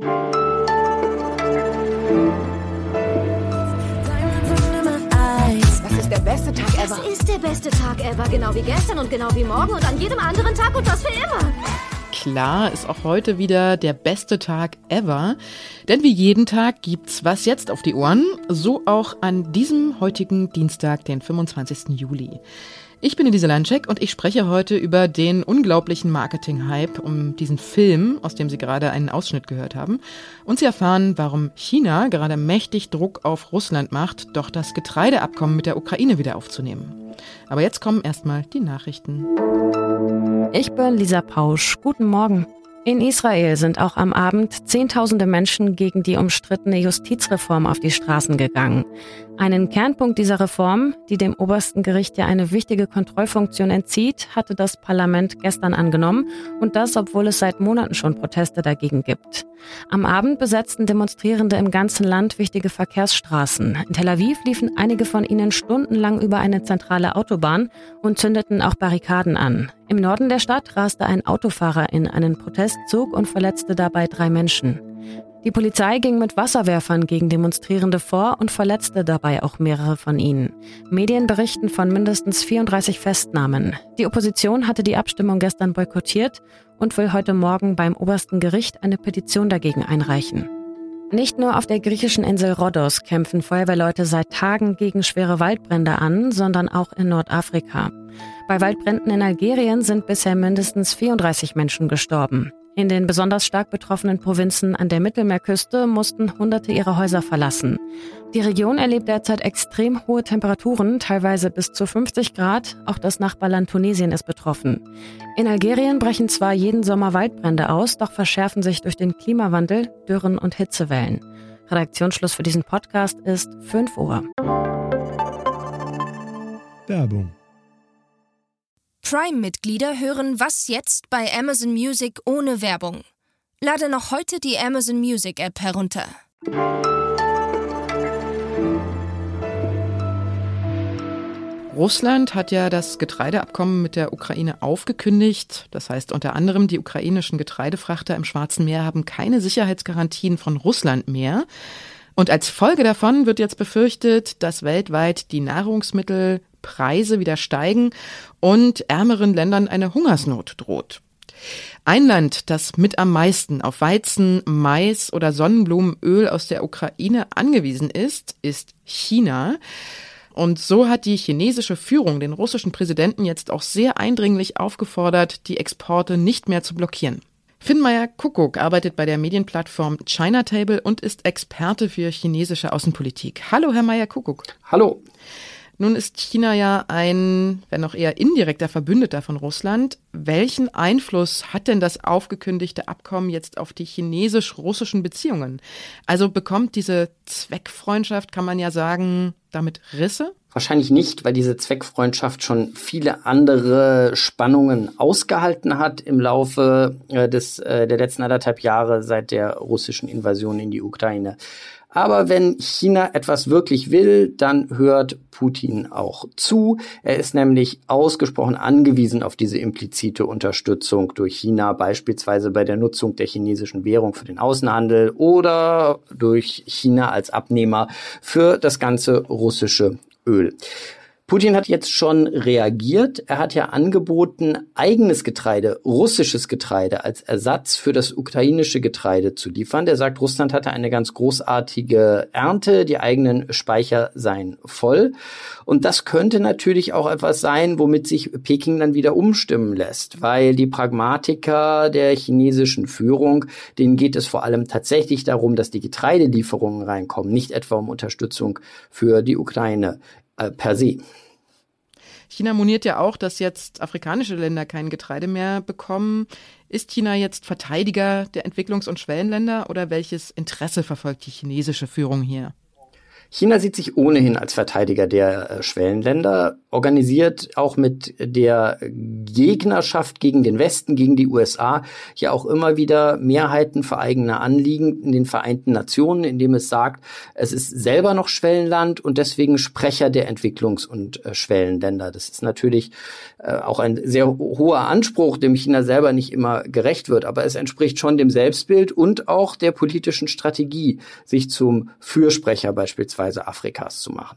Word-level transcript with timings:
Das 0.00 0.08
ist 5.92 6.10
der 6.10 6.18
beste 6.18 6.52
Tag 6.52 6.74
ever. 6.74 6.96
Das 6.96 7.06
ist 7.06 7.28
der 7.28 7.38
beste 7.38 7.70
Tag 7.70 8.04
ever, 8.04 8.28
genau 8.28 8.52
wie 8.56 8.62
gestern 8.62 8.98
und 8.98 9.08
genau 9.08 9.28
wie 9.36 9.44
morgen 9.44 9.72
und 9.72 9.86
an 9.88 10.00
jedem 10.00 10.18
anderen 10.18 10.52
Tag 10.56 10.76
und 10.76 10.84
das 10.84 11.04
für 11.04 11.14
immer. 11.14 11.38
Klar 12.10 12.72
ist 12.72 12.88
auch 12.88 13.04
heute 13.04 13.38
wieder 13.38 13.76
der 13.76 13.92
beste 13.92 14.40
Tag 14.40 14.78
ever, 14.88 15.36
denn 15.86 16.02
wie 16.02 16.12
jeden 16.12 16.46
Tag 16.46 16.82
gibt's 16.82 17.22
was 17.22 17.44
jetzt 17.44 17.70
auf 17.70 17.82
die 17.82 17.94
Ohren, 17.94 18.24
so 18.48 18.82
auch 18.86 19.18
an 19.20 19.52
diesem 19.52 20.00
heutigen 20.00 20.50
Dienstag, 20.50 21.04
den 21.04 21.20
25. 21.20 22.00
Juli. 22.00 22.40
Ich 23.06 23.16
bin 23.16 23.26
Elise 23.26 23.46
Landcheck 23.46 23.86
und 23.86 24.00
ich 24.00 24.10
spreche 24.10 24.48
heute 24.48 24.78
über 24.78 25.08
den 25.08 25.42
unglaublichen 25.42 26.10
Marketing-Hype 26.10 26.98
um 26.98 27.36
diesen 27.36 27.58
Film, 27.58 28.18
aus 28.22 28.34
dem 28.34 28.48
Sie 28.48 28.56
gerade 28.56 28.92
einen 28.92 29.10
Ausschnitt 29.10 29.46
gehört 29.46 29.74
haben. 29.74 30.00
Und 30.46 30.58
Sie 30.58 30.64
erfahren, 30.64 31.18
warum 31.18 31.50
China 31.54 32.08
gerade 32.08 32.38
mächtig 32.38 32.88
Druck 32.88 33.20
auf 33.26 33.52
Russland 33.52 33.92
macht, 33.92 34.34
doch 34.34 34.48
das 34.48 34.72
Getreideabkommen 34.72 35.54
mit 35.54 35.66
der 35.66 35.76
Ukraine 35.76 36.16
wieder 36.16 36.34
aufzunehmen. 36.34 37.12
Aber 37.50 37.60
jetzt 37.60 37.82
kommen 37.82 38.00
erstmal 38.00 38.44
die 38.54 38.60
Nachrichten. 38.60 39.26
Ich 40.54 40.72
bin 40.72 40.96
Lisa 40.96 41.20
Pausch. 41.20 41.76
Guten 41.82 42.06
Morgen. 42.06 42.46
In 42.86 43.00
Israel 43.00 43.56
sind 43.56 43.80
auch 43.80 43.96
am 43.96 44.12
Abend 44.12 44.68
Zehntausende 44.68 45.24
Menschen 45.24 45.74
gegen 45.74 46.02
die 46.02 46.18
umstrittene 46.18 46.78
Justizreform 46.78 47.66
auf 47.66 47.80
die 47.80 47.90
Straßen 47.90 48.36
gegangen. 48.36 48.84
Einen 49.38 49.70
Kernpunkt 49.70 50.18
dieser 50.18 50.38
Reform, 50.38 50.94
die 51.08 51.16
dem 51.16 51.32
obersten 51.32 51.82
Gericht 51.82 52.18
ja 52.18 52.26
eine 52.26 52.50
wichtige 52.50 52.86
Kontrollfunktion 52.86 53.70
entzieht, 53.70 54.28
hatte 54.36 54.54
das 54.54 54.76
Parlament 54.76 55.40
gestern 55.40 55.72
angenommen 55.72 56.28
und 56.60 56.76
das, 56.76 56.98
obwohl 56.98 57.28
es 57.28 57.38
seit 57.38 57.58
Monaten 57.58 57.94
schon 57.94 58.16
Proteste 58.16 58.60
dagegen 58.60 59.02
gibt. 59.02 59.46
Am 59.88 60.04
Abend 60.04 60.38
besetzten 60.38 60.84
Demonstrierende 60.84 61.56
im 61.56 61.70
ganzen 61.70 62.04
Land 62.04 62.38
wichtige 62.38 62.68
Verkehrsstraßen. 62.68 63.78
In 63.88 63.94
Tel 63.94 64.08
Aviv 64.08 64.36
liefen 64.44 64.72
einige 64.76 65.06
von 65.06 65.24
ihnen 65.24 65.52
stundenlang 65.52 66.20
über 66.20 66.36
eine 66.36 66.64
zentrale 66.64 67.16
Autobahn 67.16 67.70
und 68.02 68.18
zündeten 68.18 68.60
auch 68.60 68.74
Barrikaden 68.74 69.38
an. 69.38 69.72
Im 69.88 69.98
Norden 69.98 70.28
der 70.28 70.38
Stadt 70.38 70.76
raste 70.76 71.06
ein 71.06 71.26
Autofahrer 71.26 71.92
in 71.92 72.06
einen 72.06 72.38
Protestzug 72.38 73.12
und 73.12 73.26
verletzte 73.26 73.74
dabei 73.74 74.06
drei 74.06 74.30
Menschen. 74.30 74.80
Die 75.44 75.50
Polizei 75.50 75.98
ging 75.98 76.18
mit 76.18 76.38
Wasserwerfern 76.38 77.06
gegen 77.06 77.28
Demonstrierende 77.28 78.00
vor 78.00 78.36
und 78.40 78.50
verletzte 78.50 79.04
dabei 79.04 79.42
auch 79.42 79.58
mehrere 79.58 79.98
von 79.98 80.18
ihnen. 80.18 80.54
Medien 80.88 81.26
berichten 81.26 81.68
von 81.68 81.90
mindestens 81.90 82.42
34 82.42 82.98
Festnahmen. 82.98 83.76
Die 83.98 84.06
Opposition 84.06 84.66
hatte 84.66 84.82
die 84.82 84.96
Abstimmung 84.96 85.38
gestern 85.38 85.74
boykottiert 85.74 86.40
und 86.78 86.96
will 86.96 87.12
heute 87.12 87.34
Morgen 87.34 87.76
beim 87.76 87.94
obersten 87.94 88.40
Gericht 88.40 88.82
eine 88.82 88.96
Petition 88.96 89.50
dagegen 89.50 89.84
einreichen. 89.84 90.48
Nicht 91.10 91.38
nur 91.38 91.58
auf 91.58 91.66
der 91.66 91.78
griechischen 91.78 92.24
Insel 92.24 92.52
Rhodos 92.52 93.02
kämpfen 93.02 93.42
Feuerwehrleute 93.42 94.06
seit 94.06 94.30
Tagen 94.30 94.76
gegen 94.76 95.02
schwere 95.02 95.40
Waldbrände 95.40 95.98
an, 95.98 96.32
sondern 96.32 96.70
auch 96.70 96.92
in 96.94 97.10
Nordafrika. 97.10 97.90
Bei 98.46 98.60
Waldbränden 98.60 99.10
in 99.10 99.22
Algerien 99.22 99.80
sind 99.80 100.06
bisher 100.06 100.34
mindestens 100.34 100.92
34 100.92 101.54
Menschen 101.54 101.88
gestorben. 101.88 102.52
In 102.76 102.90
den 102.90 103.06
besonders 103.06 103.46
stark 103.46 103.70
betroffenen 103.70 104.18
Provinzen 104.18 104.76
an 104.76 104.90
der 104.90 105.00
Mittelmeerküste 105.00 105.86
mussten 105.86 106.38
Hunderte 106.38 106.72
ihre 106.72 106.98
Häuser 106.98 107.22
verlassen. 107.22 107.78
Die 108.34 108.40
Region 108.40 108.76
erlebt 108.76 109.08
derzeit 109.08 109.40
extrem 109.40 110.06
hohe 110.06 110.24
Temperaturen, 110.24 110.98
teilweise 110.98 111.50
bis 111.50 111.72
zu 111.72 111.86
50 111.86 112.34
Grad. 112.34 112.76
Auch 112.84 112.98
das 112.98 113.18
Nachbarland 113.18 113.70
Tunesien 113.70 114.12
ist 114.12 114.24
betroffen. 114.24 114.80
In 115.36 115.46
Algerien 115.46 115.98
brechen 115.98 116.28
zwar 116.28 116.52
jeden 116.52 116.82
Sommer 116.82 117.14
Waldbrände 117.14 117.70
aus, 117.70 117.96
doch 117.96 118.12
verschärfen 118.12 118.62
sich 118.62 118.82
durch 118.82 118.96
den 118.96 119.16
Klimawandel 119.16 119.88
Dürren 120.06 120.36
und 120.36 120.56
Hitzewellen. 120.56 121.24
Redaktionsschluss 121.70 122.34
für 122.34 122.42
diesen 122.42 122.64
Podcast 122.64 123.18
ist 123.20 123.50
5 123.62 123.96
Uhr. 123.96 124.22
Werbung 126.88 127.32
Prime-Mitglieder 129.04 130.00
hören 130.00 130.40
Was 130.40 130.66
jetzt 130.66 131.10
bei 131.10 131.30
Amazon 131.38 131.74
Music 131.74 132.20
ohne 132.24 132.62
Werbung. 132.62 133.02
Lade 133.60 133.90
noch 133.90 134.10
heute 134.10 134.40
die 134.40 134.56
Amazon 134.56 134.98
Music 134.98 135.40
App 135.40 135.60
herunter. 135.60 136.06
Russland 141.76 142.34
hat 142.34 142.50
ja 142.50 142.70
das 142.70 142.98
Getreideabkommen 142.98 143.82
mit 143.82 143.94
der 143.94 144.14
Ukraine 144.14 144.62
aufgekündigt. 144.62 145.66
Das 145.70 145.90
heißt 145.90 146.10
unter 146.10 146.34
anderem, 146.34 146.66
die 146.66 146.78
ukrainischen 146.78 147.36
Getreidefrachter 147.36 148.16
im 148.16 148.24
Schwarzen 148.24 148.64
Meer 148.64 148.84
haben 148.84 149.04
keine 149.04 149.42
Sicherheitsgarantien 149.42 150.38
von 150.38 150.56
Russland 150.56 151.08
mehr. 151.08 151.44
Und 152.14 152.30
als 152.30 152.48
Folge 152.48 152.84
davon 152.84 153.26
wird 153.26 153.38
jetzt 153.38 153.58
befürchtet, 153.58 154.42
dass 154.42 154.62
weltweit 154.62 155.30
die 155.30 155.40
Nahrungsmittelpreise 156.64 157.20
wieder 157.20 157.36
steigen 157.36 157.90
und 158.40 158.88
ärmeren 158.88 159.34
Ländern 159.34 159.68
eine 159.68 159.94
Hungersnot 159.94 160.54
droht. 160.56 161.00
Ein 161.84 162.06
Land, 162.06 162.48
das 162.48 162.76
mit 162.76 162.98
am 162.98 163.10
meisten 163.10 163.60
auf 163.60 163.80
Weizen, 163.80 164.42
Mais 164.46 165.12
oder 165.12 165.32
Sonnenblumenöl 165.32 166.28
aus 166.28 166.48
der 166.48 166.64
Ukraine 166.64 167.26
angewiesen 167.34 167.90
ist, 167.90 168.36
ist 168.40 168.74
China. 168.84 169.56
Und 170.32 170.58
so 170.58 170.88
hat 170.88 171.04
die 171.04 171.16
chinesische 171.16 171.76
Führung 171.76 172.18
den 172.18 172.32
russischen 172.32 172.72
Präsidenten 172.72 173.24
jetzt 173.24 173.50
auch 173.50 173.62
sehr 173.62 173.98
eindringlich 173.98 174.58
aufgefordert, 174.58 175.48
die 175.48 175.58
Exporte 175.58 176.16
nicht 176.16 176.48
mehr 176.48 176.62
zu 176.62 176.74
blockieren. 176.74 177.20
Finnmeier 177.60 178.08
Kuckuck 178.08 178.58
arbeitet 178.58 178.96
bei 178.96 179.06
der 179.06 179.16
Medienplattform 179.16 179.98
China 180.06 180.42
Table 180.42 180.80
und 180.80 181.00
ist 181.00 181.24
Experte 181.24 181.88
für 181.88 182.10
chinesische 182.10 182.72
Außenpolitik. 182.72 183.42
Hallo, 183.52 183.72
Herr 183.72 183.82
Meier 183.82 184.06
Kuckuck. 184.06 184.44
Hallo. 184.64 185.02
Nun 185.78 185.96
ist 185.96 186.18
China 186.18 186.54
ja 186.54 186.84
ein, 186.88 187.62
wenn 187.70 187.84
auch 187.84 187.94
eher 187.94 188.18
indirekter 188.18 188.68
Verbündeter 188.68 189.22
von 189.22 189.36
Russland. 189.36 189.98
Welchen 190.12 190.72
Einfluss 190.72 191.52
hat 191.52 191.66
denn 191.66 191.80
das 191.80 192.02
aufgekündigte 192.04 192.86
Abkommen 192.86 193.28
jetzt 193.30 193.58
auf 193.58 193.72
die 193.72 193.84
chinesisch-russischen 193.84 195.02
Beziehungen? 195.02 195.60
Also 196.06 196.28
bekommt 196.28 196.76
diese 196.76 197.10
Zweckfreundschaft, 197.24 198.30
kann 198.30 198.44
man 198.44 198.58
ja 198.58 198.70
sagen, 198.70 199.34
damit 199.50 199.80
Risse? 199.92 200.34
Wahrscheinlich 200.52 200.92
nicht, 200.92 201.24
weil 201.24 201.32
diese 201.32 201.56
Zweckfreundschaft 201.56 202.44
schon 202.44 202.74
viele 202.76 203.26
andere 203.26 204.12
Spannungen 204.14 205.00
ausgehalten 205.00 205.78
hat 205.80 206.00
im 206.00 206.20
Laufe 206.20 206.96
äh, 207.08 207.28
des, 207.28 207.58
äh, 207.58 207.88
der 207.88 207.98
letzten 207.98 208.22
anderthalb 208.22 208.60
Jahre 208.60 209.02
seit 209.02 209.32
der 209.32 209.56
russischen 209.56 210.08
Invasion 210.08 210.60
in 210.60 210.70
die 210.70 210.80
Ukraine. 210.80 211.36
Aber 211.94 212.28
wenn 212.28 212.58
China 212.58 213.10
etwas 213.14 213.48
wirklich 213.48 213.90
will, 213.90 214.34
dann 214.36 214.68
hört 214.76 215.16
Putin 215.30 215.90
auch 215.90 216.26
zu. 216.36 216.78
Er 217.02 217.16
ist 217.16 217.34
nämlich 217.34 217.78
ausgesprochen 217.86 218.56
angewiesen 218.56 219.22
auf 219.22 219.36
diese 219.36 219.58
implizite 219.58 220.26
Unterstützung 220.26 221.12
durch 221.14 221.36
China, 221.36 221.72
beispielsweise 221.72 222.50
bei 222.50 222.64
der 222.64 222.76
Nutzung 222.76 223.16
der 223.16 223.26
chinesischen 223.26 223.84
Währung 223.84 224.14
für 224.14 224.24
den 224.24 224.38
Außenhandel 224.38 225.10
oder 225.10 226.00
durch 226.12 226.64
China 226.66 227.10
als 227.10 227.30
Abnehmer 227.30 227.88
für 228.20 228.58
das 228.58 228.78
ganze 228.78 229.24
russische 229.26 229.98
Öl. 230.26 230.54
Putin 231.34 231.56
hat 231.56 231.66
jetzt 231.66 231.90
schon 231.90 232.28
reagiert. 232.28 233.24
Er 233.26 233.38
hat 233.38 233.54
ja 233.54 233.70
angeboten, 233.70 234.56
eigenes 234.76 235.24
Getreide, 235.24 235.80
russisches 235.84 236.46
Getreide 236.46 237.04
als 237.04 237.22
Ersatz 237.22 237.74
für 237.74 237.92
das 237.92 238.12
ukrainische 238.12 238.80
Getreide 238.80 239.34
zu 239.34 239.50
liefern. 239.50 239.84
Der 239.84 239.96
sagt, 239.96 240.20
Russland 240.20 240.52
hatte 240.52 240.70
eine 240.70 240.90
ganz 240.90 241.12
großartige 241.12 242.28
Ernte, 242.30 242.84
die 242.84 243.00
eigenen 243.00 243.52
Speicher 243.52 244.12
seien 244.14 244.58
voll. 244.64 245.10
Und 245.64 245.84
das 245.84 246.04
könnte 246.04 246.38
natürlich 246.38 246.92
auch 246.92 247.10
etwas 247.10 247.40
sein, 247.40 247.80
womit 247.80 248.06
sich 248.06 248.30
Peking 248.44 248.78
dann 248.78 248.94
wieder 248.94 249.16
umstimmen 249.16 249.74
lässt, 249.74 250.22
weil 250.22 250.54
die 250.54 250.68
Pragmatiker 250.68 251.90
der 251.90 252.14
chinesischen 252.14 252.86
Führung, 252.86 253.46
denen 253.76 253.96
geht 253.96 254.14
es 254.14 254.28
vor 254.28 254.44
allem 254.44 254.68
tatsächlich 254.68 255.24
darum, 255.24 255.56
dass 255.56 255.72
die 255.72 255.80
Getreidelieferungen 255.80 256.82
reinkommen, 256.82 257.32
nicht 257.32 257.50
etwa 257.50 257.74
um 257.74 257.88
Unterstützung 257.88 258.60
für 258.88 259.22
die 259.22 259.36
Ukraine 259.36 259.98
per 260.36 260.76
se. 260.76 260.98
China 262.28 262.52
moniert 262.52 262.84
ja 262.84 262.98
auch, 262.98 263.16
dass 263.16 263.38
jetzt 263.38 263.80
afrikanische 263.80 264.34
Länder 264.34 264.66
kein 264.66 264.90
Getreide 264.90 265.26
mehr 265.28 265.60
bekommen. 265.60 266.26
Ist 266.68 266.90
China 266.90 267.14
jetzt 267.14 267.46
Verteidiger 267.46 268.26
der 268.34 268.44
Entwicklungs- 268.44 268.88
und 268.88 268.98
Schwellenländer 268.98 269.70
oder 269.70 269.90
welches 269.90 270.30
Interesse 270.30 270.82
verfolgt 270.82 271.26
die 271.26 271.30
chinesische 271.30 271.86
Führung 271.86 272.22
hier? 272.22 272.54
China 273.36 273.58
sieht 273.58 273.74
sich 273.74 273.96
ohnehin 273.96 274.36
als 274.36 274.54
Verteidiger 274.54 275.08
der 275.08 275.50
äh, 275.50 275.62
Schwellenländer, 275.64 276.56
organisiert 276.70 277.48
auch 277.56 277.76
mit 277.76 278.14
der 278.20 278.78
Gegnerschaft 278.80 280.20
gegen 280.20 280.44
den 280.44 280.60
Westen, 280.60 280.94
gegen 280.94 281.16
die 281.16 281.26
USA, 281.26 281.82
ja 282.14 282.30
auch 282.30 282.46
immer 282.46 282.76
wieder 282.76 283.16
Mehrheiten 283.16 283.82
für 283.82 283.98
eigene 283.98 284.38
Anliegen 284.40 285.02
in 285.02 285.10
den 285.10 285.26
Vereinten 285.26 285.72
Nationen, 285.72 286.22
indem 286.22 286.54
es 286.54 286.68
sagt, 286.68 287.02
es 287.34 287.52
ist 287.52 287.70
selber 287.70 288.14
noch 288.14 288.28
Schwellenland 288.28 289.00
und 289.00 289.18
deswegen 289.18 289.58
Sprecher 289.58 290.10
der 290.10 290.30
Entwicklungs- 290.32 290.86
und 290.86 291.26
äh, 291.26 291.34
Schwellenländer. 291.34 292.12
Das 292.12 292.28
ist 292.28 292.42
natürlich 292.44 292.92
äh, 293.38 293.56
auch 293.56 293.80
ein 293.80 294.00
sehr 294.04 294.28
hoher 294.28 294.86
Anspruch, 294.86 295.38
dem 295.38 295.56
China 295.56 295.82
selber 295.82 296.12
nicht 296.12 296.32
immer 296.32 296.62
gerecht 296.62 297.08
wird, 297.08 297.24
aber 297.24 297.44
es 297.44 297.56
entspricht 297.56 297.98
schon 297.98 298.16
dem 298.16 298.30
Selbstbild 298.30 298.92
und 298.92 299.26
auch 299.26 299.56
der 299.56 299.72
politischen 299.72 300.28
Strategie, 300.28 301.00
sich 301.24 301.50
zum 301.50 301.90
Fürsprecher 301.98 302.72
beispielsweise 302.72 303.23
Afrikas 303.46 304.00
zu 304.00 304.12
machen. 304.12 304.36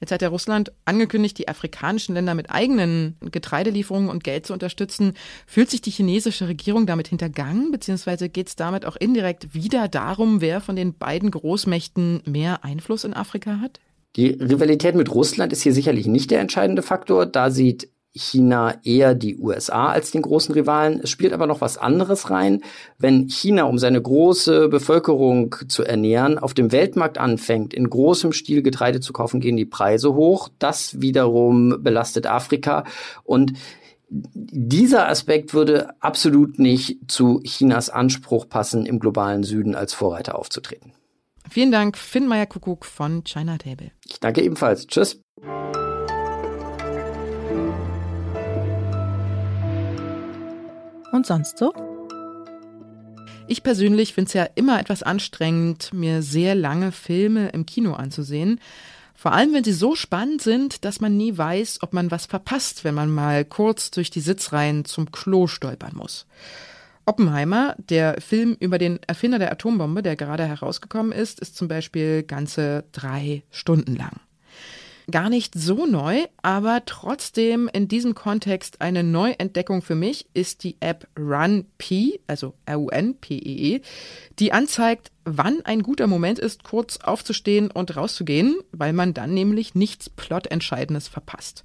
Jetzt 0.00 0.10
hat 0.10 0.22
ja 0.22 0.28
Russland 0.28 0.72
angekündigt, 0.84 1.38
die 1.38 1.48
afrikanischen 1.48 2.14
Länder 2.14 2.34
mit 2.34 2.50
eigenen 2.50 3.16
Getreidelieferungen 3.20 4.10
und 4.10 4.24
Geld 4.24 4.46
zu 4.46 4.52
unterstützen. 4.52 5.14
Fühlt 5.46 5.70
sich 5.70 5.80
die 5.80 5.90
chinesische 5.90 6.48
Regierung 6.48 6.86
damit 6.86 7.08
hintergangen, 7.08 7.70
beziehungsweise 7.70 8.28
geht 8.28 8.48
es 8.48 8.56
damit 8.56 8.84
auch 8.84 8.96
indirekt 8.96 9.54
wieder 9.54 9.88
darum, 9.88 10.40
wer 10.40 10.60
von 10.60 10.76
den 10.76 10.94
beiden 10.94 11.30
Großmächten 11.30 12.22
mehr 12.26 12.64
Einfluss 12.64 13.04
in 13.04 13.14
Afrika 13.14 13.60
hat? 13.60 13.80
Die 14.16 14.28
Rivalität 14.30 14.94
mit 14.94 15.14
Russland 15.14 15.52
ist 15.52 15.62
hier 15.62 15.72
sicherlich 15.72 16.06
nicht 16.06 16.30
der 16.30 16.40
entscheidende 16.40 16.82
Faktor. 16.82 17.24
Da 17.24 17.50
sieht 17.50 17.88
China 18.14 18.74
eher 18.84 19.14
die 19.14 19.38
USA 19.38 19.88
als 19.88 20.10
den 20.10 20.22
großen 20.22 20.54
Rivalen. 20.54 21.00
Es 21.02 21.10
spielt 21.10 21.32
aber 21.32 21.46
noch 21.46 21.60
was 21.60 21.78
anderes 21.78 22.30
rein. 22.30 22.62
Wenn 22.98 23.28
China, 23.28 23.64
um 23.64 23.78
seine 23.78 24.00
große 24.00 24.68
Bevölkerung 24.68 25.54
zu 25.68 25.82
ernähren, 25.82 26.38
auf 26.38 26.54
dem 26.54 26.72
Weltmarkt 26.72 27.18
anfängt, 27.18 27.72
in 27.72 27.88
großem 27.88 28.32
Stil 28.32 28.62
Getreide 28.62 29.00
zu 29.00 29.12
kaufen, 29.12 29.40
gehen 29.40 29.56
die 29.56 29.64
Preise 29.64 30.14
hoch. 30.14 30.50
Das 30.58 31.00
wiederum 31.00 31.82
belastet 31.82 32.26
Afrika 32.26 32.84
und 33.24 33.54
dieser 34.14 35.08
Aspekt 35.08 35.54
würde 35.54 35.94
absolut 36.00 36.58
nicht 36.58 36.98
zu 37.10 37.40
Chinas 37.44 37.88
Anspruch 37.88 38.46
passen, 38.46 38.84
im 38.84 38.98
globalen 38.98 39.42
Süden 39.42 39.74
als 39.74 39.94
Vorreiter 39.94 40.38
aufzutreten. 40.38 40.92
Vielen 41.48 41.72
Dank, 41.72 41.96
Finn 41.96 42.28
Meyer-Kuckuck 42.28 42.84
von 42.84 43.24
China 43.24 43.56
Table. 43.56 43.90
Ich 44.06 44.20
danke 44.20 44.42
ebenfalls. 44.42 44.86
Tschüss. 44.86 45.18
Und 51.22 51.26
sonst 51.28 51.56
so? 51.56 51.72
Ich 53.46 53.62
persönlich 53.62 54.12
finde 54.12 54.26
es 54.26 54.32
ja 54.32 54.48
immer 54.56 54.80
etwas 54.80 55.04
anstrengend, 55.04 55.92
mir 55.92 56.20
sehr 56.20 56.56
lange 56.56 56.90
Filme 56.90 57.50
im 57.50 57.64
Kino 57.64 57.92
anzusehen. 57.94 58.58
Vor 59.14 59.30
allem, 59.32 59.54
wenn 59.54 59.62
sie 59.62 59.72
so 59.72 59.94
spannend 59.94 60.42
sind, 60.42 60.84
dass 60.84 61.00
man 61.00 61.16
nie 61.16 61.38
weiß, 61.38 61.84
ob 61.84 61.92
man 61.92 62.10
was 62.10 62.26
verpasst, 62.26 62.82
wenn 62.82 62.96
man 62.96 63.08
mal 63.08 63.44
kurz 63.44 63.92
durch 63.92 64.10
die 64.10 64.18
Sitzreihen 64.18 64.84
zum 64.84 65.12
Klo 65.12 65.46
stolpern 65.46 65.92
muss. 65.94 66.26
Oppenheimer, 67.06 67.76
der 67.78 68.20
Film 68.20 68.56
über 68.58 68.78
den 68.78 68.98
Erfinder 69.06 69.38
der 69.38 69.52
Atombombe, 69.52 70.02
der 70.02 70.16
gerade 70.16 70.44
herausgekommen 70.44 71.12
ist, 71.12 71.38
ist 71.38 71.54
zum 71.54 71.68
Beispiel 71.68 72.24
ganze 72.24 72.82
drei 72.90 73.44
Stunden 73.52 73.94
lang. 73.94 74.18
Gar 75.10 75.30
nicht 75.30 75.54
so 75.54 75.84
neu, 75.86 76.24
aber 76.42 76.82
trotzdem 76.86 77.68
in 77.72 77.88
diesem 77.88 78.14
Kontext 78.14 78.80
eine 78.80 79.02
Neuentdeckung 79.02 79.82
für 79.82 79.96
mich 79.96 80.26
ist 80.32 80.62
die 80.62 80.76
App 80.78 81.08
RunP, 81.18 82.20
also 82.28 82.54
R-U-N-P-E-E, 82.66 83.76
-E, 83.78 83.82
die 84.38 84.52
anzeigt, 84.52 85.10
wann 85.24 85.62
ein 85.64 85.82
guter 85.82 86.06
Moment 86.06 86.38
ist, 86.38 86.62
kurz 86.62 86.98
aufzustehen 86.98 87.70
und 87.70 87.96
rauszugehen, 87.96 88.58
weil 88.70 88.92
man 88.92 89.12
dann 89.12 89.34
nämlich 89.34 89.74
nichts 89.74 90.08
Plotentscheidendes 90.08 91.08
verpasst. 91.08 91.64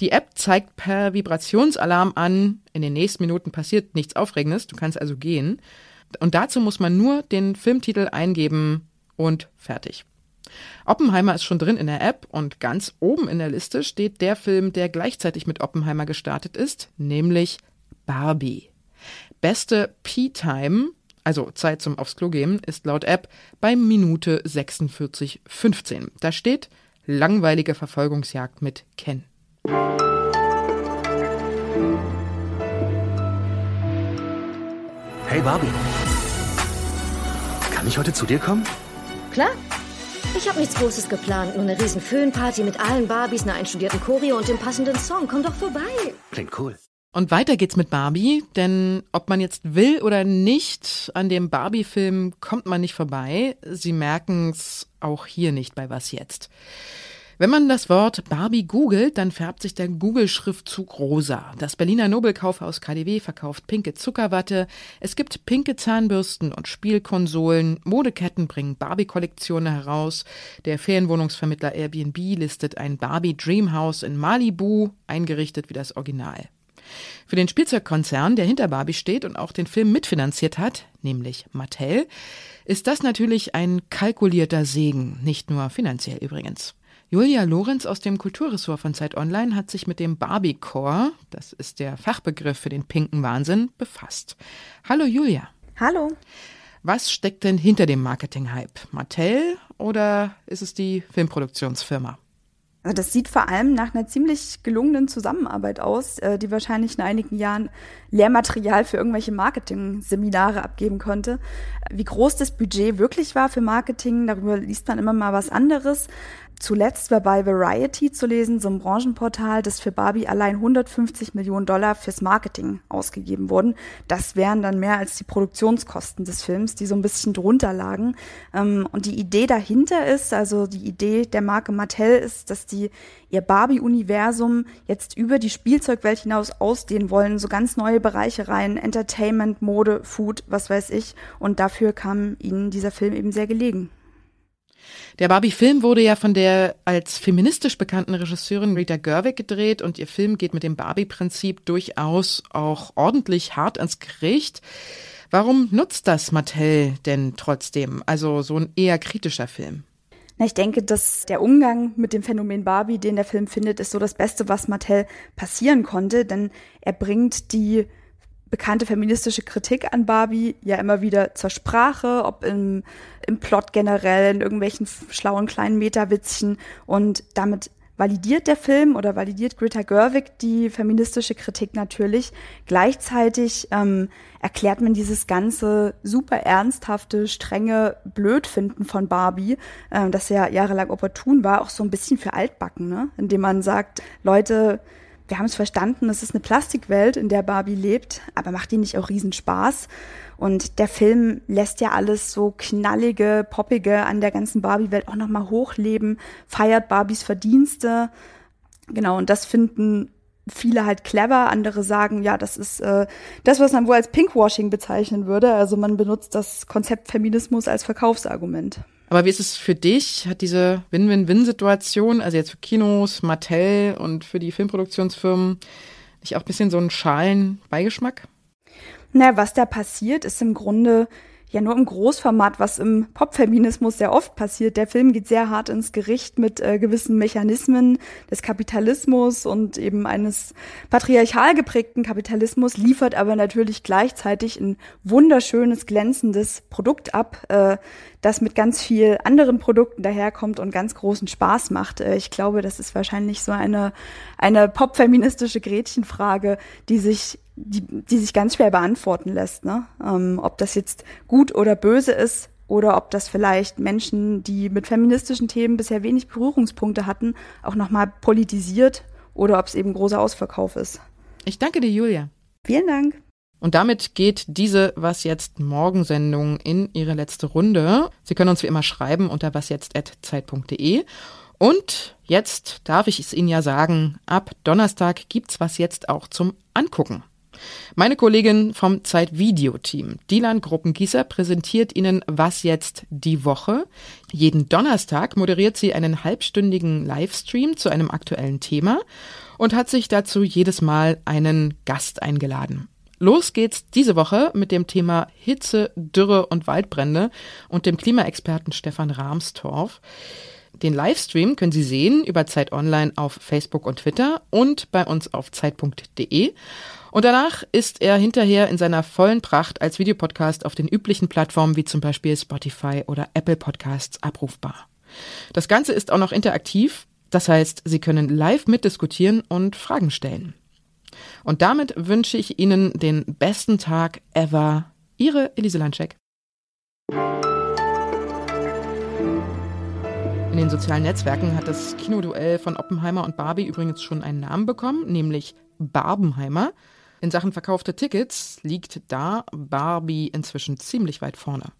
Die 0.00 0.10
App 0.12 0.30
zeigt 0.34 0.76
per 0.76 1.14
Vibrationsalarm 1.14 2.12
an, 2.16 2.60
in 2.72 2.82
den 2.82 2.92
nächsten 2.92 3.22
Minuten 3.22 3.50
passiert 3.50 3.94
nichts 3.94 4.14
Aufregendes, 4.14 4.66
du 4.66 4.76
kannst 4.76 5.00
also 5.00 5.16
gehen. 5.16 5.60
Und 6.20 6.34
dazu 6.34 6.60
muss 6.60 6.80
man 6.80 6.96
nur 6.96 7.22
den 7.22 7.56
Filmtitel 7.56 8.08
eingeben 8.12 8.86
und 9.16 9.48
fertig. 9.56 10.04
Oppenheimer 10.84 11.34
ist 11.34 11.44
schon 11.44 11.58
drin 11.58 11.76
in 11.76 11.86
der 11.86 12.00
App 12.00 12.26
und 12.30 12.60
ganz 12.60 12.94
oben 13.00 13.28
in 13.28 13.38
der 13.38 13.50
Liste 13.50 13.82
steht 13.82 14.20
der 14.20 14.36
Film, 14.36 14.72
der 14.72 14.88
gleichzeitig 14.88 15.46
mit 15.46 15.60
Oppenheimer 15.60 16.06
gestartet 16.06 16.56
ist, 16.56 16.88
nämlich 16.96 17.58
Barbie. 18.06 18.70
Beste 19.40 19.94
P-Time, 20.02 20.90
also 21.24 21.50
Zeit 21.52 21.82
zum 21.82 21.98
Aufs 21.98 22.16
Klo 22.16 22.30
gehen, 22.30 22.60
ist 22.66 22.86
laut 22.86 23.04
App 23.04 23.28
bei 23.60 23.76
Minute 23.76 24.42
46,15. 24.44 26.08
Da 26.20 26.32
steht 26.32 26.68
langweilige 27.06 27.74
Verfolgungsjagd 27.74 28.62
mit 28.62 28.84
Ken. 28.96 29.24
Hey 35.26 35.42
Barbie. 35.42 35.68
Kann 37.74 37.86
ich 37.86 37.98
heute 37.98 38.12
zu 38.12 38.24
dir 38.26 38.38
kommen? 38.38 38.64
Klar. 39.30 39.50
Ich 40.36 40.48
habe 40.48 40.60
nichts 40.60 40.74
Großes 40.76 41.08
geplant, 41.08 41.56
nur 41.56 41.64
eine 41.64 41.80
riesen 41.80 42.00
Föhnparty 42.00 42.62
mit 42.62 42.78
allen 42.78 43.08
Barbies, 43.08 43.42
einer 43.42 43.54
einstudierten 43.54 44.00
Choreo 44.00 44.36
und 44.36 44.48
dem 44.48 44.58
passenden 44.58 44.96
Song. 44.96 45.26
Komm 45.28 45.42
doch 45.42 45.54
vorbei. 45.54 45.80
Klingt 46.30 46.58
cool. 46.58 46.76
Und 47.12 47.30
weiter 47.30 47.56
geht's 47.56 47.76
mit 47.76 47.90
Barbie, 47.90 48.44
denn 48.54 49.02
ob 49.12 49.28
man 49.28 49.40
jetzt 49.40 49.74
will 49.74 50.02
oder 50.02 50.24
nicht, 50.24 51.10
an 51.14 51.28
dem 51.28 51.50
Barbie-Film 51.50 52.34
kommt 52.40 52.66
man 52.66 52.80
nicht 52.80 52.94
vorbei. 52.94 53.56
Sie 53.62 53.92
merken's 53.92 54.86
auch 55.00 55.26
hier 55.26 55.52
nicht 55.52 55.74
bei 55.74 55.90
Was 55.90 56.12
jetzt. 56.12 56.50
Wenn 57.40 57.50
man 57.50 57.68
das 57.68 57.88
Wort 57.88 58.24
Barbie 58.28 58.66
googelt, 58.66 59.16
dann 59.16 59.30
färbt 59.30 59.62
sich 59.62 59.72
der 59.72 59.86
Google-Schriftzug 59.86 60.98
rosa. 60.98 61.52
Das 61.56 61.76
Berliner 61.76 62.08
Nobelkaufhaus 62.08 62.80
KDW 62.80 63.20
verkauft 63.20 63.68
pinke 63.68 63.94
Zuckerwatte. 63.94 64.66
Es 64.98 65.14
gibt 65.14 65.46
pinke 65.46 65.76
Zahnbürsten 65.76 66.52
und 66.52 66.66
Spielkonsolen. 66.66 67.78
Modeketten 67.84 68.48
bringen 68.48 68.74
Barbie-Kollektionen 68.74 69.72
heraus. 69.72 70.24
Der 70.64 70.80
Ferienwohnungsvermittler 70.80 71.76
Airbnb 71.76 72.18
listet 72.18 72.76
ein 72.76 72.98
Barbie 72.98 73.36
Dreamhouse 73.36 74.02
in 74.02 74.16
Malibu, 74.16 74.88
eingerichtet 75.06 75.68
wie 75.68 75.74
das 75.74 75.96
Original. 75.96 76.48
Für 77.28 77.36
den 77.36 77.46
Spielzeugkonzern, 77.46 78.34
der 78.34 78.46
hinter 78.46 78.66
Barbie 78.66 78.94
steht 78.94 79.24
und 79.24 79.36
auch 79.36 79.52
den 79.52 79.68
Film 79.68 79.92
mitfinanziert 79.92 80.58
hat, 80.58 80.86
nämlich 81.02 81.46
Mattel, 81.52 82.08
ist 82.64 82.88
das 82.88 83.04
natürlich 83.04 83.54
ein 83.54 83.82
kalkulierter 83.90 84.64
Segen, 84.64 85.20
nicht 85.22 85.50
nur 85.50 85.70
finanziell 85.70 86.18
übrigens. 86.18 86.74
Julia 87.10 87.44
Lorenz 87.44 87.86
aus 87.86 88.00
dem 88.00 88.18
Kulturressort 88.18 88.80
von 88.80 88.92
Zeit 88.92 89.16
Online 89.16 89.56
hat 89.56 89.70
sich 89.70 89.86
mit 89.86 89.98
dem 89.98 90.18
Barbie-Core, 90.18 91.12
das 91.30 91.54
ist 91.54 91.80
der 91.80 91.96
Fachbegriff 91.96 92.58
für 92.58 92.68
den 92.68 92.84
pinken 92.84 93.22
Wahnsinn, 93.22 93.70
befasst. 93.78 94.36
Hallo 94.86 95.06
Julia. 95.06 95.48
Hallo. 95.80 96.10
Was 96.82 97.10
steckt 97.10 97.44
denn 97.44 97.56
hinter 97.56 97.86
dem 97.86 98.02
Marketing-Hype? 98.02 98.92
Mattel 98.92 99.56
oder 99.78 100.34
ist 100.44 100.60
es 100.60 100.74
die 100.74 101.02
Filmproduktionsfirma? 101.10 102.18
Also 102.84 102.94
das 102.94 103.12
sieht 103.12 103.28
vor 103.28 103.48
allem 103.48 103.74
nach 103.74 103.94
einer 103.94 104.06
ziemlich 104.06 104.62
gelungenen 104.62 105.08
Zusammenarbeit 105.08 105.80
aus, 105.80 106.18
äh, 106.20 106.38
die 106.38 106.50
wahrscheinlich 106.50 106.96
in 106.96 107.04
einigen 107.04 107.36
Jahren 107.36 107.70
Lehrmaterial 108.10 108.84
für 108.84 108.98
irgendwelche 108.98 109.32
Marketing-Seminare 109.32 110.62
abgeben 110.62 110.98
konnte. 110.98 111.40
Wie 111.90 112.04
groß 112.04 112.36
das 112.36 112.56
Budget 112.56 112.98
wirklich 112.98 113.34
war 113.34 113.48
für 113.48 113.60
Marketing, 113.60 114.26
darüber 114.26 114.56
liest 114.56 114.86
man 114.88 114.98
immer 114.98 115.12
mal 115.12 115.32
was 115.32 115.50
anderes. 115.50 116.06
Zuletzt 116.60 117.12
war 117.12 117.20
bei 117.20 117.46
Variety 117.46 118.10
zu 118.10 118.26
lesen, 118.26 118.58
so 118.58 118.68
ein 118.68 118.80
Branchenportal, 118.80 119.62
dass 119.62 119.78
für 119.78 119.92
Barbie 119.92 120.26
allein 120.26 120.56
150 120.56 121.34
Millionen 121.34 121.66
Dollar 121.66 121.94
fürs 121.94 122.20
Marketing 122.20 122.80
ausgegeben 122.88 123.48
wurden. 123.48 123.76
Das 124.08 124.34
wären 124.34 124.60
dann 124.60 124.80
mehr 124.80 124.98
als 124.98 125.16
die 125.16 125.24
Produktionskosten 125.24 126.24
des 126.24 126.42
Films, 126.42 126.74
die 126.74 126.86
so 126.86 126.96
ein 126.96 127.02
bisschen 127.02 127.32
drunter 127.32 127.72
lagen. 127.72 128.16
Ähm, 128.52 128.88
und 128.90 129.06
die 129.06 129.18
Idee 129.18 129.46
dahinter 129.46 130.06
ist, 130.06 130.34
also 130.34 130.66
die 130.66 130.84
Idee 130.84 131.26
der 131.26 131.42
Marke 131.42 131.70
Mattel 131.70 132.18
ist, 132.18 132.50
dass 132.50 132.66
die 132.66 132.90
ihr 133.30 133.40
Barbie-Universum 133.40 134.66
jetzt 134.86 135.16
über 135.16 135.38
die 135.38 135.50
Spielzeugwelt 135.50 136.18
hinaus 136.18 136.50
ausdehnen 136.60 137.10
wollen, 137.10 137.38
so 137.38 137.46
ganz 137.46 137.76
neue 137.76 138.00
Bereiche 138.00 138.48
rein, 138.48 138.76
Entertainment, 138.76 139.62
Mode, 139.62 140.00
Food, 140.02 140.42
was 140.48 140.70
weiß 140.70 140.90
ich. 140.90 141.14
Und 141.38 141.60
dafür 141.60 141.92
kam 141.92 142.36
ihnen 142.40 142.70
dieser 142.70 142.90
Film 142.90 143.14
eben 143.14 143.30
sehr 143.30 143.46
gelegen. 143.46 143.90
Der 145.18 145.28
Barbie-Film 145.28 145.82
wurde 145.82 146.02
ja 146.02 146.16
von 146.16 146.34
der 146.34 146.76
als 146.84 147.18
feministisch 147.18 147.78
bekannten 147.78 148.14
Regisseurin 148.14 148.76
Rita 148.76 148.96
Gerwig 148.96 149.36
gedreht 149.36 149.82
und 149.82 149.98
ihr 149.98 150.06
Film 150.06 150.38
geht 150.38 150.54
mit 150.54 150.62
dem 150.62 150.76
Barbie-Prinzip 150.76 151.64
durchaus 151.66 152.42
auch 152.50 152.92
ordentlich 152.94 153.56
hart 153.56 153.78
ans 153.78 153.98
Gericht. 153.98 154.62
Warum 155.30 155.68
nutzt 155.70 156.08
das 156.08 156.32
Mattel 156.32 156.94
denn 157.04 157.34
trotzdem? 157.36 158.02
Also 158.06 158.42
so 158.42 158.56
ein 158.56 158.72
eher 158.76 158.98
kritischer 158.98 159.48
Film. 159.48 159.84
Na, 160.38 160.46
ich 160.46 160.54
denke, 160.54 160.82
dass 160.82 161.26
der 161.26 161.42
Umgang 161.42 161.92
mit 161.96 162.12
dem 162.12 162.22
Phänomen 162.22 162.62
Barbie, 162.62 162.98
den 162.98 163.16
der 163.16 163.24
Film 163.24 163.48
findet, 163.48 163.80
ist 163.80 163.90
so 163.90 163.98
das 163.98 164.14
Beste, 164.14 164.48
was 164.48 164.68
Mattel 164.68 165.06
passieren 165.34 165.82
konnte, 165.82 166.24
denn 166.24 166.50
er 166.80 166.92
bringt 166.92 167.52
die 167.52 167.86
bekannte 168.50 168.86
feministische 168.86 169.42
Kritik 169.42 169.92
an 169.92 170.06
Barbie 170.06 170.56
ja 170.62 170.76
immer 170.76 171.00
wieder 171.00 171.34
zur 171.34 171.50
Sprache, 171.50 172.24
ob 172.24 172.44
im, 172.44 172.82
im 173.26 173.38
Plot 173.38 173.72
generell, 173.72 174.34
in 174.34 174.40
irgendwelchen 174.40 174.86
schlauen 175.10 175.46
kleinen 175.46 175.78
Metawitzchen 175.78 176.58
und 176.86 177.24
damit 177.34 177.70
validiert 177.98 178.46
der 178.46 178.56
Film 178.56 178.96
oder 178.96 179.16
validiert 179.16 179.58
Greta 179.58 179.82
Gerwig 179.82 180.38
die 180.38 180.70
feministische 180.70 181.34
Kritik 181.34 181.74
natürlich. 181.74 182.32
Gleichzeitig 182.66 183.68
ähm, 183.72 184.08
erklärt 184.40 184.80
man 184.80 184.94
dieses 184.94 185.26
ganze 185.26 185.94
super 186.02 186.36
ernsthafte, 186.36 187.26
strenge 187.26 187.96
Blödfinden 188.04 188.84
von 188.84 189.08
Barbie, 189.08 189.58
äh, 189.90 190.08
das 190.10 190.28
ja 190.28 190.48
jahrelang 190.48 190.90
opportun 190.90 191.44
war, 191.44 191.60
auch 191.60 191.70
so 191.70 191.82
ein 191.82 191.90
bisschen 191.90 192.18
für 192.18 192.32
altbacken, 192.32 192.88
ne? 192.88 193.08
indem 193.18 193.40
man 193.40 193.62
sagt, 193.62 194.00
Leute, 194.22 194.80
wir 195.28 195.38
haben 195.38 195.46
es 195.46 195.54
verstanden, 195.54 196.08
es 196.08 196.22
ist 196.22 196.34
eine 196.34 196.40
Plastikwelt, 196.40 197.16
in 197.16 197.28
der 197.28 197.42
Barbie 197.42 197.74
lebt, 197.74 198.22
aber 198.34 198.50
macht 198.50 198.70
die 198.70 198.78
nicht 198.78 198.96
auch 198.96 199.08
Riesenspaß? 199.08 199.88
Und 200.36 200.78
der 200.78 200.88
Film 200.88 201.42
lässt 201.46 201.80
ja 201.80 201.90
alles 201.90 202.32
so 202.32 202.54
knallige, 202.56 203.46
poppige 203.48 204.06
an 204.06 204.20
der 204.20 204.30
ganzen 204.30 204.62
Barbie-Welt 204.62 205.08
auch 205.08 205.16
nochmal 205.16 205.50
hochleben, 205.50 206.18
feiert 206.46 206.88
Barbies 206.88 207.22
Verdienste. 207.22 208.10
Genau, 208.88 209.18
und 209.18 209.28
das 209.28 209.44
finden 209.44 210.10
viele 210.48 210.86
halt 210.86 211.04
clever, 211.04 211.50
andere 211.50 211.82
sagen, 211.82 212.22
ja, 212.22 212.38
das 212.38 212.56
ist 212.56 212.80
äh, 212.80 213.06
das, 213.44 213.60
was 213.60 213.72
man 213.72 213.86
wohl 213.86 213.96
als 213.96 214.08
Pinkwashing 214.08 214.70
bezeichnen 214.70 215.26
würde. 215.26 215.52
Also 215.52 215.76
man 215.76 215.96
benutzt 215.96 216.34
das 216.34 216.66
Konzept 216.66 217.10
Feminismus 217.10 217.68
als 217.68 217.84
Verkaufsargument. 217.84 218.80
Aber 219.08 219.24
wie 219.24 219.30
ist 219.30 219.40
es 219.40 219.56
für 219.56 219.74
dich? 219.74 220.26
Hat 220.26 220.42
diese 220.42 220.82
Win-Win-Win-Situation, 220.90 222.20
also 222.20 222.36
jetzt 222.36 222.50
für 222.50 222.58
Kinos, 222.58 223.22
Mattel 223.22 223.96
und 223.98 224.24
für 224.24 224.38
die 224.38 224.52
Filmproduktionsfirmen, 224.52 225.58
nicht 226.20 226.36
auch 226.36 226.40
ein 226.40 226.46
bisschen 226.46 226.70
so 226.70 226.78
einen 226.78 226.90
schalen 226.90 227.60
Beigeschmack? 227.70 228.28
Naja, 229.12 229.36
was 229.36 229.54
da 229.54 229.64
passiert, 229.64 230.24
ist 230.24 230.42
im 230.42 230.52
Grunde 230.52 231.08
ja 231.50 231.60
nur 231.60 231.76
im 231.76 231.84
Großformat, 231.84 232.60
was 232.60 232.78
im 232.78 233.08
Popfeminismus 233.14 233.98
sehr 233.98 234.12
oft 234.12 234.36
passiert. 234.36 234.76
Der 234.76 234.86
Film 234.86 235.12
geht 235.12 235.26
sehr 235.26 235.48
hart 235.48 235.68
ins 235.68 235.92
Gericht 235.92 236.38
mit 236.38 236.60
äh, 236.60 236.78
gewissen 236.78 237.16
Mechanismen 237.16 237.98
des 238.30 238.42
Kapitalismus 238.42 239.46
und 239.46 239.78
eben 239.78 240.06
eines 240.06 240.54
patriarchal 240.90 241.54
geprägten 241.54 242.02
Kapitalismus, 242.02 242.76
liefert 242.76 243.14
aber 243.14 243.34
natürlich 243.36 243.82
gleichzeitig 243.82 244.60
ein 244.60 244.76
wunderschönes, 245.04 245.86
glänzendes 245.86 246.62
Produkt 246.68 247.14
ab, 247.14 247.44
äh, 247.48 247.78
das 248.20 248.40
mit 248.40 248.54
ganz 248.54 248.82
viel 248.82 249.18
anderen 249.24 249.58
Produkten 249.58 250.02
daherkommt 250.02 250.60
und 250.60 250.70
ganz 250.70 250.94
großen 250.94 251.28
Spaß 251.28 251.70
macht. 251.70 252.00
Äh, 252.00 252.16
ich 252.16 252.30
glaube, 252.30 252.60
das 252.60 252.78
ist 252.78 252.94
wahrscheinlich 252.94 253.42
so 253.42 253.52
eine, 253.52 253.92
eine 254.36 254.68
popfeministische 254.68 255.60
Gretchenfrage, 255.60 256.58
die 256.88 256.98
sich 256.98 257.38
die, 257.64 257.82
die 257.82 258.18
sich 258.18 258.32
ganz 258.32 258.56
schwer 258.56 258.70
beantworten 258.70 259.32
lässt, 259.32 259.64
ne? 259.64 259.86
Ähm, 260.04 260.40
ob 260.42 260.58
das 260.58 260.74
jetzt 260.74 261.04
gut 261.26 261.54
oder 261.54 261.76
böse 261.76 262.12
ist 262.12 262.50
oder 262.66 262.96
ob 262.96 263.10
das 263.10 263.28
vielleicht 263.28 263.78
Menschen, 263.78 264.42
die 264.42 264.68
mit 264.68 264.86
feministischen 264.86 265.48
Themen 265.48 265.76
bisher 265.76 266.02
wenig 266.02 266.28
Berührungspunkte 266.28 267.06
hatten, 267.06 267.34
auch 267.62 267.74
nochmal 267.74 268.12
politisiert 268.20 269.04
oder 269.34 269.58
ob 269.58 269.66
es 269.66 269.74
eben 269.74 269.94
großer 269.94 270.20
Ausverkauf 270.20 270.76
ist. 270.76 271.00
Ich 271.44 271.58
danke 271.58 271.80
dir, 271.80 271.90
Julia. 271.90 272.28
Vielen 272.66 272.86
Dank. 272.86 273.22
Und 273.60 273.74
damit 273.74 274.14
geht 274.14 274.44
diese 274.46 274.92
Was 274.96 275.24
jetzt 275.24 275.58
Morgensendung 275.58 276.58
in 276.58 276.90
ihre 276.92 277.14
letzte 277.14 277.46
Runde. 277.46 278.10
Sie 278.22 278.34
können 278.34 278.50
uns 278.50 278.62
wie 278.62 278.68
immer 278.68 278.82
schreiben 278.82 279.28
unter 279.30 279.52
wasjetzt.zeit.de. 279.52 281.04
Und 281.58 282.16
jetzt 282.22 282.82
darf 282.84 283.08
ich 283.08 283.18
es 283.18 283.32
Ihnen 283.32 283.48
ja 283.48 283.62
sagen, 283.62 284.18
ab 284.26 284.52
Donnerstag 284.62 285.28
gibt's 285.28 285.58
was 285.58 285.78
jetzt 285.78 286.08
auch 286.08 286.28
zum 286.28 286.54
Angucken. 286.72 287.24
Meine 287.94 288.16
Kollegin 288.16 288.74
vom 288.74 289.04
Zeit-Video-Team, 289.04 290.16
Dilan 290.30 290.60
Gruppengießer, 290.60 291.24
präsentiert 291.24 291.96
Ihnen 291.96 292.24
Was 292.26 292.62
jetzt 292.62 293.04
die 293.10 293.44
Woche. 293.44 293.86
Jeden 294.32 294.68
Donnerstag 294.68 295.36
moderiert 295.36 295.76
sie 295.76 295.94
einen 295.94 296.24
halbstündigen 296.24 297.04
Livestream 297.04 297.76
zu 297.76 297.88
einem 297.88 298.10
aktuellen 298.10 298.60
Thema 298.60 299.00
und 299.56 299.74
hat 299.74 299.88
sich 299.88 300.08
dazu 300.08 300.42
jedes 300.42 300.82
Mal 300.82 301.20
einen 301.24 301.74
Gast 301.84 302.22
eingeladen. 302.22 302.88
Los 303.18 303.52
geht's 303.52 303.90
diese 303.90 304.14
Woche 304.14 304.52
mit 304.54 304.70
dem 304.70 304.86
Thema 304.86 305.26
Hitze, 305.34 305.90
Dürre 305.96 306.46
und 306.46 306.66
Waldbrände 306.66 307.30
und 307.68 307.84
dem 307.84 307.96
Klimaexperten 307.96 308.72
Stefan 308.72 309.10
Rahmstorff. 309.10 310.00
Den 310.82 310.94
Livestream 310.94 311.56
können 311.56 311.72
Sie 311.72 311.82
sehen 311.82 312.24
über 312.24 312.46
Zeit 312.46 312.72
Online 312.72 313.12
auf 313.16 313.32
Facebook 313.32 313.86
und 313.86 313.98
Twitter 314.00 314.42
und 314.50 314.90
bei 314.92 315.04
uns 315.04 315.34
auf 315.34 315.50
zeit.de. 315.50 316.54
Und 317.10 317.24
danach 317.24 317.64
ist 317.72 318.02
er 318.02 318.16
hinterher 318.16 318.68
in 318.68 318.78
seiner 318.78 319.02
vollen 319.02 319.40
Pracht 319.40 319.80
als 319.80 319.98
Videopodcast 319.98 320.66
auf 320.66 320.74
den 320.74 320.88
üblichen 320.88 321.28
Plattformen 321.28 321.76
wie 321.76 321.84
zum 321.84 322.00
Beispiel 322.00 322.36
Spotify 322.36 323.04
oder 323.06 323.28
Apple 323.34 323.56
Podcasts 323.56 324.22
abrufbar. 324.22 324.88
Das 325.52 325.68
Ganze 325.68 325.92
ist 325.92 326.12
auch 326.12 326.18
noch 326.18 326.32
interaktiv, 326.32 327.06
das 327.30 327.48
heißt, 327.48 327.82
Sie 327.84 327.98
können 327.98 328.28
live 328.28 328.66
mitdiskutieren 328.66 329.42
und 329.48 329.76
Fragen 329.76 330.10
stellen. 330.10 330.54
Und 331.44 331.62
damit 331.62 331.94
wünsche 331.96 332.36
ich 332.36 332.58
Ihnen 332.58 332.92
den 332.92 333.24
besten 333.38 333.78
Tag 333.78 334.20
ever. 334.34 334.92
Ihre 335.16 335.56
Elise 335.56 335.78
Landscheck. 335.78 336.16
In 340.52 340.56
den 340.56 340.70
sozialen 340.70 341.02
Netzwerken 341.02 341.56
hat 341.56 341.68
das 341.68 341.96
Kinoduell 341.96 342.58
von 342.58 342.76
Oppenheimer 342.76 343.24
und 343.24 343.36
Barbie 343.36 343.66
übrigens 343.66 344.02
schon 344.02 344.22
einen 344.22 344.40
Namen 344.40 344.66
bekommen, 344.66 345.10
nämlich 345.10 345.54
Barbenheimer. 345.78 346.72
In 347.20 347.30
Sachen 347.30 347.52
verkaufte 347.52 347.94
Tickets 347.96 348.58
liegt 348.62 349.00
da 349.08 349.44
Barbie 349.52 350.28
inzwischen 350.28 350.78
ziemlich 350.78 351.20
weit 351.20 351.36
vorne. 351.36 351.72